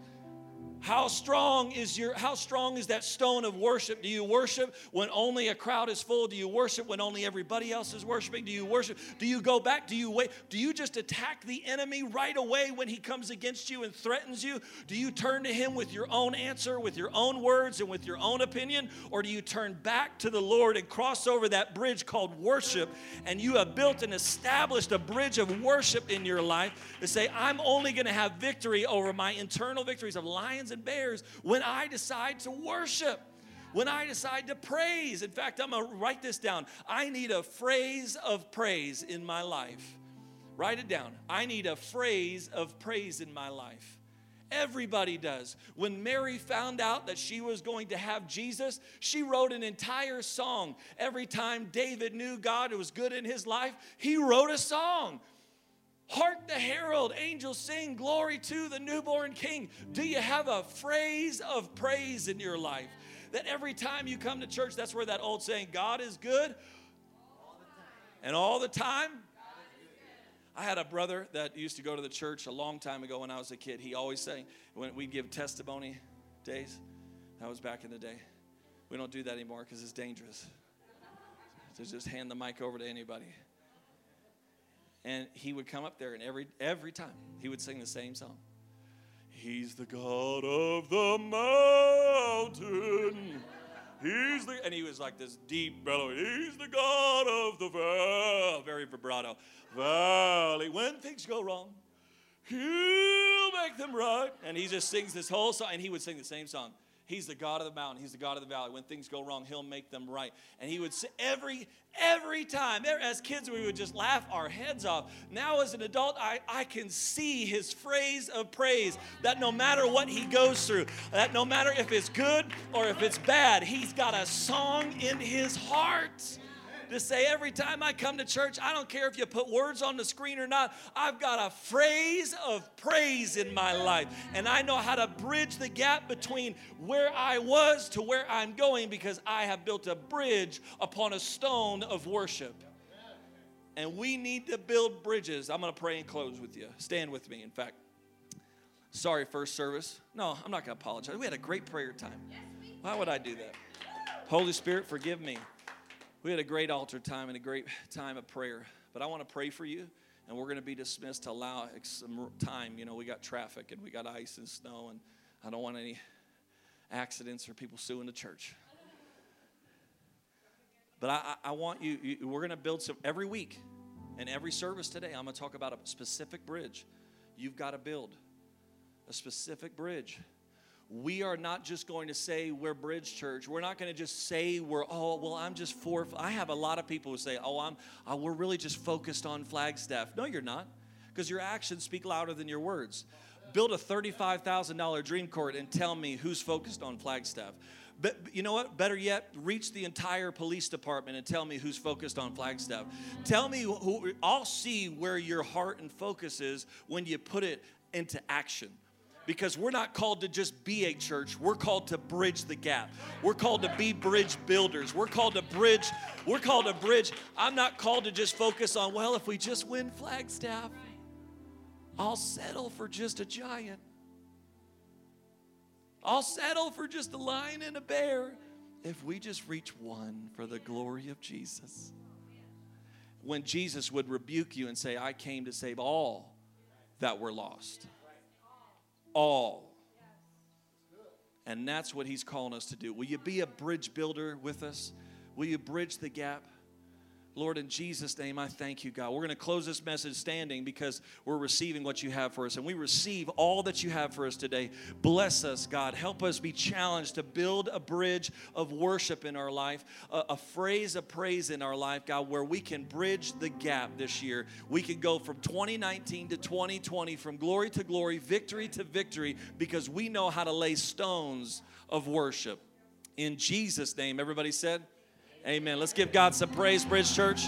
how 0.82 1.08
strong 1.08 1.72
is 1.72 1.98
your 1.98 2.14
how 2.14 2.36
strong 2.36 2.78
is 2.78 2.88
that 2.88 3.04
stone 3.04 3.46
of 3.46 3.56
worship? 3.56 4.02
Do 4.02 4.10
you 4.10 4.24
worship 4.24 4.76
when 4.92 5.10
only 5.12 5.50
a 5.50 5.56
crowd 5.56 5.90
is 5.90 6.02
full? 6.02 6.28
Do 6.28 6.36
you 6.36 6.48
worship 6.48 6.88
when 6.88 7.02
only 7.02 7.26
everybody 7.26 7.72
else 7.72 7.94
is 7.94 8.06
worshiping? 8.06 8.46
Do 8.46 8.52
you 8.52 8.66
worship? 8.66 8.98
Do 9.18 9.26
you 9.26 9.42
go 9.42 9.60
back? 9.60 9.88
Do 9.88 9.96
you 9.96 10.12
wait? 10.12 10.32
Do 10.50 10.58
you 10.58 10.74
just 10.74 10.98
attack 10.98 11.46
the 11.46 11.64
enemy 11.66 12.04
right 12.04 12.36
away 12.36 12.72
when 12.72 12.88
he 12.88 12.98
comes 12.98 13.30
against 13.30 13.70
you 13.70 13.84
and 13.84 13.94
threatens 13.94 14.44
you? 14.44 14.62
Do 14.88 14.96
you 14.96 15.12
turn 15.12 15.44
to 15.44 15.54
him 15.54 15.76
with 15.76 15.94
your 15.94 16.08
own 16.12 16.36
answer, 16.36 16.80
with 16.80 16.98
your 16.98 17.10
own 17.14 17.42
words 17.42 17.80
and 17.82 17.90
with 17.90 18.06
your 18.06 18.18
own 18.20 18.42
opinion, 18.42 18.90
or 19.12 19.22
do 19.22 19.30
you 19.30 19.42
turn 19.42 19.78
back 19.84 20.18
to 20.20 20.30
the 20.30 20.42
Lord 20.42 20.78
and 20.78 20.88
cross 20.88 21.28
over 21.28 21.50
that 21.50 21.76
bridge 21.76 22.06
called 22.06 22.40
worship 22.40 22.90
and 23.26 23.42
you 23.42 23.56
have 23.56 23.76
built 23.76 24.04
and 24.04 24.14
established 24.14 24.92
a 24.92 25.00
bridge 25.00 25.38
of 25.38 25.62
worship 25.62 26.10
in 26.10 26.26
your 26.26 26.42
life 26.42 26.96
to 27.00 27.08
say 27.08 27.30
I'm 27.36 27.60
only 27.62 27.92
going 27.94 28.06
to 28.06 28.14
have 28.14 28.34
victory 28.34 28.86
over 28.86 29.14
my 29.14 29.32
internal 29.32 29.84
victories 29.84 30.16
of 30.16 30.24
lions 30.24 30.67
lions 30.68 30.72
and 30.72 30.84
bears 30.84 31.24
when 31.44 31.64
I 31.64 31.88
decide 31.88 32.40
to 32.42 32.52
worship 32.52 33.22
when 33.74 33.90
I 33.90 34.06
decide 34.08 34.48
to 34.48 34.56
praise. 34.56 35.22
In 35.22 35.30
fact, 35.30 35.60
I'm 35.60 35.72
going 35.72 35.88
to 35.88 35.96
write 35.96 36.22
this 36.22 36.40
down. 36.40 36.66
I 36.88 37.10
need 37.10 37.32
a 37.32 37.44
phrase 37.44 38.16
of 38.26 38.50
praise 38.50 39.04
in 39.04 39.24
my 39.26 39.42
life. 39.42 39.98
Write 40.56 40.80
it 40.80 40.88
down. 40.88 41.12
I 41.30 41.46
need 41.46 41.68
a 41.68 41.76
phrase 41.76 42.50
of 42.54 42.80
praise 42.80 43.20
in 43.20 43.32
my 43.34 43.50
life. 43.50 44.00
Everybody 44.52 45.18
does. 45.18 45.58
When 45.76 46.02
Mary 46.02 46.38
found 46.38 46.80
out 46.80 47.08
that 47.08 47.18
she 47.18 47.42
was 47.42 47.62
going 47.62 47.88
to 47.88 47.98
have 47.98 48.26
Jesus, 48.26 48.80
she 49.02 49.22
wrote 49.22 49.52
an 49.52 49.62
entire 49.62 50.22
song. 50.22 50.76
Every 50.98 51.26
time 51.26 51.68
David 51.72 52.16
knew 52.16 52.38
God 52.38 52.74
was 52.74 52.90
good 52.90 53.12
in 53.12 53.26
his 53.26 53.46
life, 53.46 53.74
he 53.98 54.16
wrote 54.16 54.50
a 54.50 54.58
song. 54.58 55.20
Hark 56.10 56.48
the 56.48 56.54
herald, 56.54 57.14
angels 57.18 57.58
sing, 57.58 57.96
glory 57.96 58.38
to 58.38 58.70
the 58.70 58.80
newborn 58.80 59.34
king. 59.34 59.70
Do 59.92 60.08
you 60.08 60.20
have 60.20 60.48
a 60.48 60.64
phrase 60.64 61.42
of 61.42 61.76
praise 61.76 62.30
in 62.30 62.40
your 62.40 62.58
life? 62.58 62.90
That 63.34 63.46
every 63.46 63.74
time 63.74 64.08
you 64.08 64.18
come 64.18 64.40
to 64.40 64.48
church, 64.48 64.76
that's 64.76 64.96
where 64.96 65.06
that 65.06 65.20
old 65.22 65.44
saying, 65.44 65.68
God 65.74 66.00
is 66.00 66.16
good 66.16 66.56
and 68.24 68.36
all 68.36 68.60
the 68.60 68.70
time. 68.70 69.12
I 70.56 70.64
had 70.64 70.78
a 70.78 70.86
brother 70.86 71.28
that 71.34 71.58
used 71.58 71.76
to 71.76 71.84
go 71.84 71.96
to 71.96 72.02
the 72.02 72.10
church 72.10 72.48
a 72.48 72.52
long 72.52 72.80
time 72.80 73.04
ago 73.04 73.20
when 73.20 73.30
I 73.30 73.38
was 73.38 73.52
a 73.52 73.58
kid. 73.58 73.80
He 73.80 73.94
always 73.94 74.22
sang, 74.22 74.46
when 74.74 74.96
we'd 74.96 75.12
give 75.12 75.30
testimony 75.30 75.98
days, 76.46 76.80
that 77.40 77.50
was 77.50 77.60
back 77.60 77.84
in 77.84 77.92
the 77.92 78.00
day. 78.00 78.16
We 78.90 78.98
don't 78.98 79.12
do 79.12 79.24
that 79.24 79.34
anymore 79.34 79.66
because 79.68 79.84
it's 79.84 79.92
dangerous 79.92 80.48
to 81.76 81.86
just 81.86 82.08
hand 82.08 82.32
the 82.32 82.36
mic 82.36 82.62
over 82.62 82.80
to 82.80 82.88
anybody 82.88 83.26
and 85.08 85.28
he 85.34 85.54
would 85.54 85.66
come 85.68 85.86
up 85.86 85.98
there 85.98 86.14
and 86.14 86.22
every 86.22 86.48
every 86.60 86.92
time 86.92 87.14
he 87.40 87.48
would 87.48 87.62
sing 87.62 87.80
the 87.80 87.86
same 87.86 88.14
song. 88.14 88.36
He's 89.30 89.74
the 89.76 89.86
god 89.86 90.44
of 90.44 90.90
the 90.90 91.18
mountain. 92.50 93.42
He's 94.04 94.46
the 94.46 94.60
and 94.66 94.74
he 94.74 94.84
was 94.84 95.00
like 95.00 95.18
this 95.18 95.38
deep 95.48 95.86
bellow 95.86 96.10
he's 96.10 96.58
the 96.58 96.68
god 96.68 97.28
of 97.28 97.58
the 97.58 97.70
valley 97.70 98.64
very 98.66 98.86
vibrato. 98.86 99.38
Valley. 99.76 100.70
When 100.70 100.96
things 100.96 101.26
go 101.26 101.42
wrong 101.42 101.70
he'll 102.44 103.52
make 103.64 103.78
them 103.78 103.96
right. 103.96 104.32
And 104.44 104.58
he 104.58 104.68
just 104.68 104.90
sings 104.90 105.14
this 105.14 105.30
whole 105.30 105.54
song 105.54 105.70
and 105.72 105.82
he 105.82 105.90
would 105.90 106.02
sing 106.02 106.18
the 106.18 106.24
same 106.24 106.48
song 106.48 106.74
He's 107.08 107.26
the 107.26 107.36
God 107.36 107.62
of 107.62 107.68
the 107.68 107.74
mountain. 107.74 108.02
He's 108.02 108.12
the 108.12 108.18
God 108.18 108.36
of 108.36 108.44
the 108.44 108.50
valley. 108.50 108.72
When 108.72 108.84
things 108.84 109.08
go 109.08 109.26
wrong, 109.26 109.46
He'll 109.46 109.64
make 109.64 109.90
them 109.90 110.10
right. 110.10 110.34
And 110.60 110.70
He 110.70 110.78
would 110.80 110.94
say 110.94 111.08
every 111.18 111.68
every 112.00 112.44
time. 112.44 112.84
As 112.86 113.22
kids, 113.22 113.50
we 113.50 113.66
would 113.66 113.78
just 113.78 113.96
laugh 113.96 114.26
our 114.30 114.50
heads 114.50 114.86
off. 114.86 115.06
Now, 115.32 115.62
as 115.62 115.74
an 115.74 115.82
adult, 115.82 116.18
I, 116.20 116.42
I 116.50 116.66
can 116.66 116.90
see 116.90 117.46
His 117.46 117.72
phrase 117.72 118.28
of 118.28 118.52
praise 118.52 118.98
that 119.22 119.40
no 119.40 119.54
matter 119.54 119.88
what 119.88 120.10
He 120.10 120.26
goes 120.26 120.68
through, 120.68 120.88
that 121.12 121.34
no 121.34 121.46
matter 121.46 121.74
if 121.78 121.94
it's 121.94 122.10
good 122.10 122.46
or 122.74 122.88
if 122.88 123.02
it's 123.02 123.18
bad, 123.20 123.64
He's 123.64 123.94
got 123.94 124.14
a 124.14 124.26
song 124.26 124.92
in 125.00 125.18
His 125.20 125.56
heart 125.56 126.38
to 126.92 127.00
say 127.00 127.26
every 127.26 127.52
time 127.52 127.82
I 127.82 127.94
come 127.94 128.18
to 128.18 128.26
church, 128.26 128.58
I 128.62 128.74
don't 128.74 128.90
care 128.90 129.08
if 129.08 129.18
you 129.18 129.26
put 129.26 129.50
words 129.50 129.82
on 129.82 129.98
the 129.98 130.06
screen 130.06 130.40
or 130.40 130.48
not, 130.48 130.74
I've 130.96 131.20
got 131.20 131.48
a 131.48 131.50
phrase 131.50 132.36
of 132.46 132.76
praise 132.78 133.38
in 133.38 133.54
my 133.54 133.76
life. 133.76 134.08
And 134.34 134.48
I 134.48 134.62
know 134.62 134.78
how 134.78 134.96
to 134.96 135.08
bridge 135.08 135.58
the 135.58 135.70
gap 135.70 136.08
between 136.08 136.56
where 136.80 137.12
I 137.16 137.40
was 137.40 137.90
to 137.90 138.02
where 138.02 138.26
I'm 138.30 138.54
going 138.54 138.90
because 138.90 139.22
I 139.26 139.44
have 139.44 139.66
built 139.66 139.88
a 139.88 139.96
bridge 139.96 140.62
upon 140.80 141.14
a 141.14 141.20
stone 141.20 141.84
of 141.84 142.08
worship. 142.08 142.64
And 143.76 143.96
we 143.96 144.18
need 144.18 144.48
to 144.48 144.58
build 144.58 145.04
bridges. 145.04 145.50
I'm 145.50 145.62
going 145.62 145.74
to 145.74 145.80
pray 145.80 146.00
and 146.00 146.08
close 146.08 146.40
with 146.40 146.58
you. 146.58 146.68
Stand 146.78 147.12
with 147.12 147.30
me, 147.30 147.44
in 147.44 147.52
fact. 147.52 147.76
Sorry, 148.90 149.26
first 149.26 149.54
service. 149.56 150.02
No, 150.16 150.38
I'm 150.44 150.50
not 150.50 150.66
going 150.66 150.76
to 150.76 150.82
apologize. 150.82 151.16
We 151.16 151.26
had 151.26 151.34
a 151.34 151.38
great 151.38 151.66
prayer 151.66 151.92
time. 151.92 152.20
Why 152.82 152.96
would 152.96 153.08
I 153.08 153.20
do 153.20 153.36
that? 153.36 153.54
Holy 154.28 154.54
Spirit, 154.54 154.88
forgive 154.88 155.22
me. 155.22 155.38
We 156.28 156.32
had 156.32 156.42
a 156.42 156.44
great 156.44 156.70
altar 156.70 157.00
time 157.00 157.30
and 157.30 157.38
a 157.38 157.40
great 157.40 157.68
time 157.90 158.18
of 158.18 158.28
prayer. 158.28 158.66
But 158.92 159.02
I 159.02 159.06
want 159.06 159.26
to 159.26 159.34
pray 159.34 159.50
for 159.50 159.64
you, 159.64 159.88
and 160.28 160.38
we're 160.38 160.44
going 160.44 160.58
to 160.58 160.62
be 160.62 160.76
dismissed 160.76 161.24
to 161.24 161.32
allow 161.32 161.70
some 161.84 162.30
time. 162.44 162.78
You 162.78 162.84
know, 162.84 162.96
we 162.96 163.06
got 163.06 163.22
traffic 163.22 163.72
and 163.72 163.82
we 163.82 163.92
got 163.92 164.06
ice 164.06 164.38
and 164.38 164.46
snow, 164.46 164.90
and 164.90 165.00
I 165.42 165.50
don't 165.50 165.62
want 165.62 165.78
any 165.78 165.98
accidents 166.92 167.48
or 167.48 167.54
people 167.54 167.78
suing 167.78 168.08
the 168.08 168.12
church. 168.12 168.54
But 171.00 171.12
I, 171.12 171.36
I 171.46 171.52
want 171.54 171.82
you, 171.82 171.98
you 172.04 172.28
we're 172.28 172.42
going 172.42 172.50
to 172.50 172.58
build 172.58 172.82
some 172.82 172.98
every 173.06 173.26
week 173.26 173.62
and 174.18 174.28
every 174.28 174.52
service 174.52 174.90
today. 174.90 175.14
I'm 175.16 175.24
going 175.24 175.34
to 175.34 175.40
talk 175.40 175.56
about 175.56 175.72
a 175.72 175.78
specific 175.86 176.46
bridge. 176.46 176.86
You've 177.38 177.56
got 177.56 177.72
to 177.72 177.78
build 177.78 178.18
a 179.08 179.14
specific 179.14 179.78
bridge 179.78 180.20
we 180.90 181.22
are 181.22 181.36
not 181.36 181.64
just 181.64 181.88
going 181.88 182.08
to 182.08 182.14
say 182.14 182.52
we're 182.52 182.74
Bridge 182.74 183.16
Church. 183.16 183.48
We're 183.48 183.62
not 183.62 183.78
going 183.78 183.92
to 183.92 183.98
just 183.98 184.28
say 184.28 184.60
we're, 184.60 184.86
oh, 184.90 185.18
well, 185.18 185.34
I'm 185.34 185.54
just 185.54 185.74
for. 185.74 186.08
I 186.16 186.32
have 186.32 186.50
a 186.50 186.56
lot 186.56 186.80
of 186.80 186.88
people 186.88 187.12
who 187.12 187.18
say, 187.18 187.38
oh, 187.44 187.60
I'm, 187.60 187.78
uh, 188.10 188.16
we're 188.16 188.34
really 188.34 188.58
just 188.58 188.78
focused 188.78 189.26
on 189.26 189.44
Flagstaff. 189.44 190.10
No, 190.16 190.26
you're 190.26 190.42
not, 190.42 190.68
because 191.10 191.30
your 191.30 191.42
actions 191.42 191.84
speak 191.84 192.06
louder 192.06 192.34
than 192.34 192.48
your 192.48 192.62
words. 192.62 193.04
Build 193.54 193.72
a 193.74 193.78
$35,000 193.78 195.04
dream 195.04 195.28
court 195.28 195.56
and 195.56 195.70
tell 195.70 195.96
me 195.96 196.16
who's 196.16 196.42
focused 196.42 196.82
on 196.82 196.98
Flagstaff. 196.98 197.54
But 198.00 198.18
you 198.32 198.44
know 198.44 198.54
what? 198.54 198.78
Better 198.78 198.96
yet, 198.96 199.30
reach 199.36 199.74
the 199.74 199.84
entire 199.84 200.32
police 200.32 200.70
department 200.70 201.18
and 201.18 201.26
tell 201.26 201.44
me 201.44 201.58
who's 201.58 201.78
focused 201.78 202.20
on 202.20 202.34
Flagstaff. 202.34 202.86
Tell 203.26 203.50
me 203.50 203.62
who, 203.64 204.14
I'll 204.22 204.46
see 204.46 204.88
where 204.88 205.18
your 205.18 205.44
heart 205.44 205.80
and 205.82 205.92
focus 205.92 206.40
is 206.40 206.66
when 206.86 207.06
you 207.06 207.18
put 207.18 207.44
it 207.44 207.64
into 207.94 208.22
action. 208.30 208.70
Because 209.28 209.58
we're 209.58 209.72
not 209.72 209.94
called 209.94 210.22
to 210.22 210.28
just 210.28 210.64
be 210.64 210.86
a 210.86 210.94
church. 210.94 211.40
We're 211.40 211.56
called 211.56 211.88
to 211.88 212.00
bridge 212.00 212.46
the 212.46 212.56
gap. 212.56 212.90
We're 213.22 213.36
called 213.36 213.62
to 213.62 213.76
be 213.78 213.94
bridge 213.94 214.38
builders. 214.48 214.96
We're 214.96 215.06
called 215.06 215.36
to 215.36 215.44
bridge 215.44 215.92
we're 216.26 216.40
called 216.40 216.66
to 216.66 216.74
bridge. 216.74 217.12
I'm 217.38 217.56
not 217.56 217.78
called 217.78 218.06
to 218.06 218.12
just 218.12 218.36
focus 218.36 218.76
on 218.76 218.94
well 218.94 219.16
if 219.16 219.28
we 219.28 219.38
just 219.38 219.68
win 219.68 219.92
flagstaff 219.92 220.72
i'll 222.00 222.16
settle 222.16 222.70
for 222.70 222.88
just 222.88 223.20
a 223.20 223.26
giant. 223.26 223.80
I'll 226.04 226.22
settle 226.22 226.72
for 226.72 226.88
just 226.88 227.14
a 227.14 227.18
lion 227.18 227.62
and 227.62 227.76
a 227.76 227.82
bear 227.82 228.34
if 228.84 229.04
we 229.04 229.20
just 229.20 229.48
reach 229.48 229.76
one 229.76 230.30
for 230.36 230.46
the 230.46 230.60
glory 230.60 231.10
of 231.10 231.20
jesus. 231.20 231.92
When 233.24 233.44
jesus 233.44 233.92
would 233.92 234.10
rebuke 234.10 234.56
you 234.56 234.68
and 234.68 234.78
say 234.78 234.98
i 234.98 235.12
came 235.12 235.46
to 235.46 235.52
save 235.52 235.80
all 235.80 236.34
that 237.00 237.20
were 237.20 237.32
lost 237.32 237.88
all. 239.18 239.64
And 241.48 241.68
that's 241.68 241.96
what 241.96 242.06
he's 242.06 242.24
calling 242.24 242.54
us 242.54 242.68
to 242.68 242.76
do. 242.76 242.94
Will 242.94 243.06
you 243.06 243.18
be 243.18 243.40
a 243.40 243.48
bridge 243.48 243.96
builder 243.96 244.38
with 244.38 244.62
us? 244.62 244.92
Will 245.36 245.48
you 245.48 245.58
bridge 245.58 245.98
the 245.98 246.10
gap? 246.10 246.44
Lord, 247.38 247.60
in 247.60 247.70
Jesus' 247.70 248.18
name, 248.18 248.40
I 248.40 248.48
thank 248.48 248.84
you, 248.84 248.90
God. 248.90 249.12
We're 249.12 249.20
going 249.20 249.30
to 249.30 249.36
close 249.36 249.64
this 249.64 249.86
message 249.86 250.16
standing 250.16 250.64
because 250.64 251.02
we're 251.24 251.38
receiving 251.38 251.84
what 251.84 252.02
you 252.02 252.10
have 252.10 252.34
for 252.34 252.48
us. 252.48 252.58
And 252.58 252.66
we 252.66 252.74
receive 252.74 253.30
all 253.30 253.62
that 253.64 253.84
you 253.84 253.92
have 253.92 254.12
for 254.12 254.26
us 254.26 254.36
today. 254.36 254.72
Bless 255.04 255.44
us, 255.44 255.68
God. 255.68 255.94
Help 255.94 256.24
us 256.24 256.40
be 256.40 256.52
challenged 256.52 257.16
to 257.16 257.24
build 257.24 257.70
a 257.72 257.80
bridge 257.80 258.32
of 258.56 258.72
worship 258.74 259.24
in 259.24 259.36
our 259.36 259.52
life, 259.52 259.86
a, 260.12 260.24
a 260.30 260.38
phrase 260.38 260.96
of 260.96 261.08
praise 261.08 261.52
in 261.52 261.62
our 261.62 261.76
life, 261.76 262.08
God, 262.08 262.28
where 262.28 262.44
we 262.44 262.60
can 262.60 262.84
bridge 262.84 263.34
the 263.34 263.50
gap 263.50 263.98
this 263.98 264.24
year. 264.24 264.48
We 264.68 264.82
can 264.82 265.00
go 265.00 265.20
from 265.20 265.38
2019 265.42 266.30
to 266.30 266.38
2020, 266.38 267.16
from 267.18 267.38
glory 267.38 267.70
to 267.70 267.84
glory, 267.84 268.18
victory 268.18 268.68
to 268.70 268.84
victory, 268.84 269.38
because 269.60 269.88
we 269.88 270.10
know 270.10 270.32
how 270.32 270.44
to 270.44 270.52
lay 270.52 270.74
stones 270.74 271.62
of 271.88 272.08
worship. 272.08 272.60
In 273.16 273.38
Jesus' 273.38 273.96
name, 273.96 274.20
everybody 274.20 274.52
said, 274.52 274.82
Amen. 275.48 275.80
Let's 275.80 275.94
give 275.94 276.12
God 276.12 276.36
some 276.36 276.50
praise, 276.50 276.84
Bridge 276.84 277.16
Church. 277.16 277.46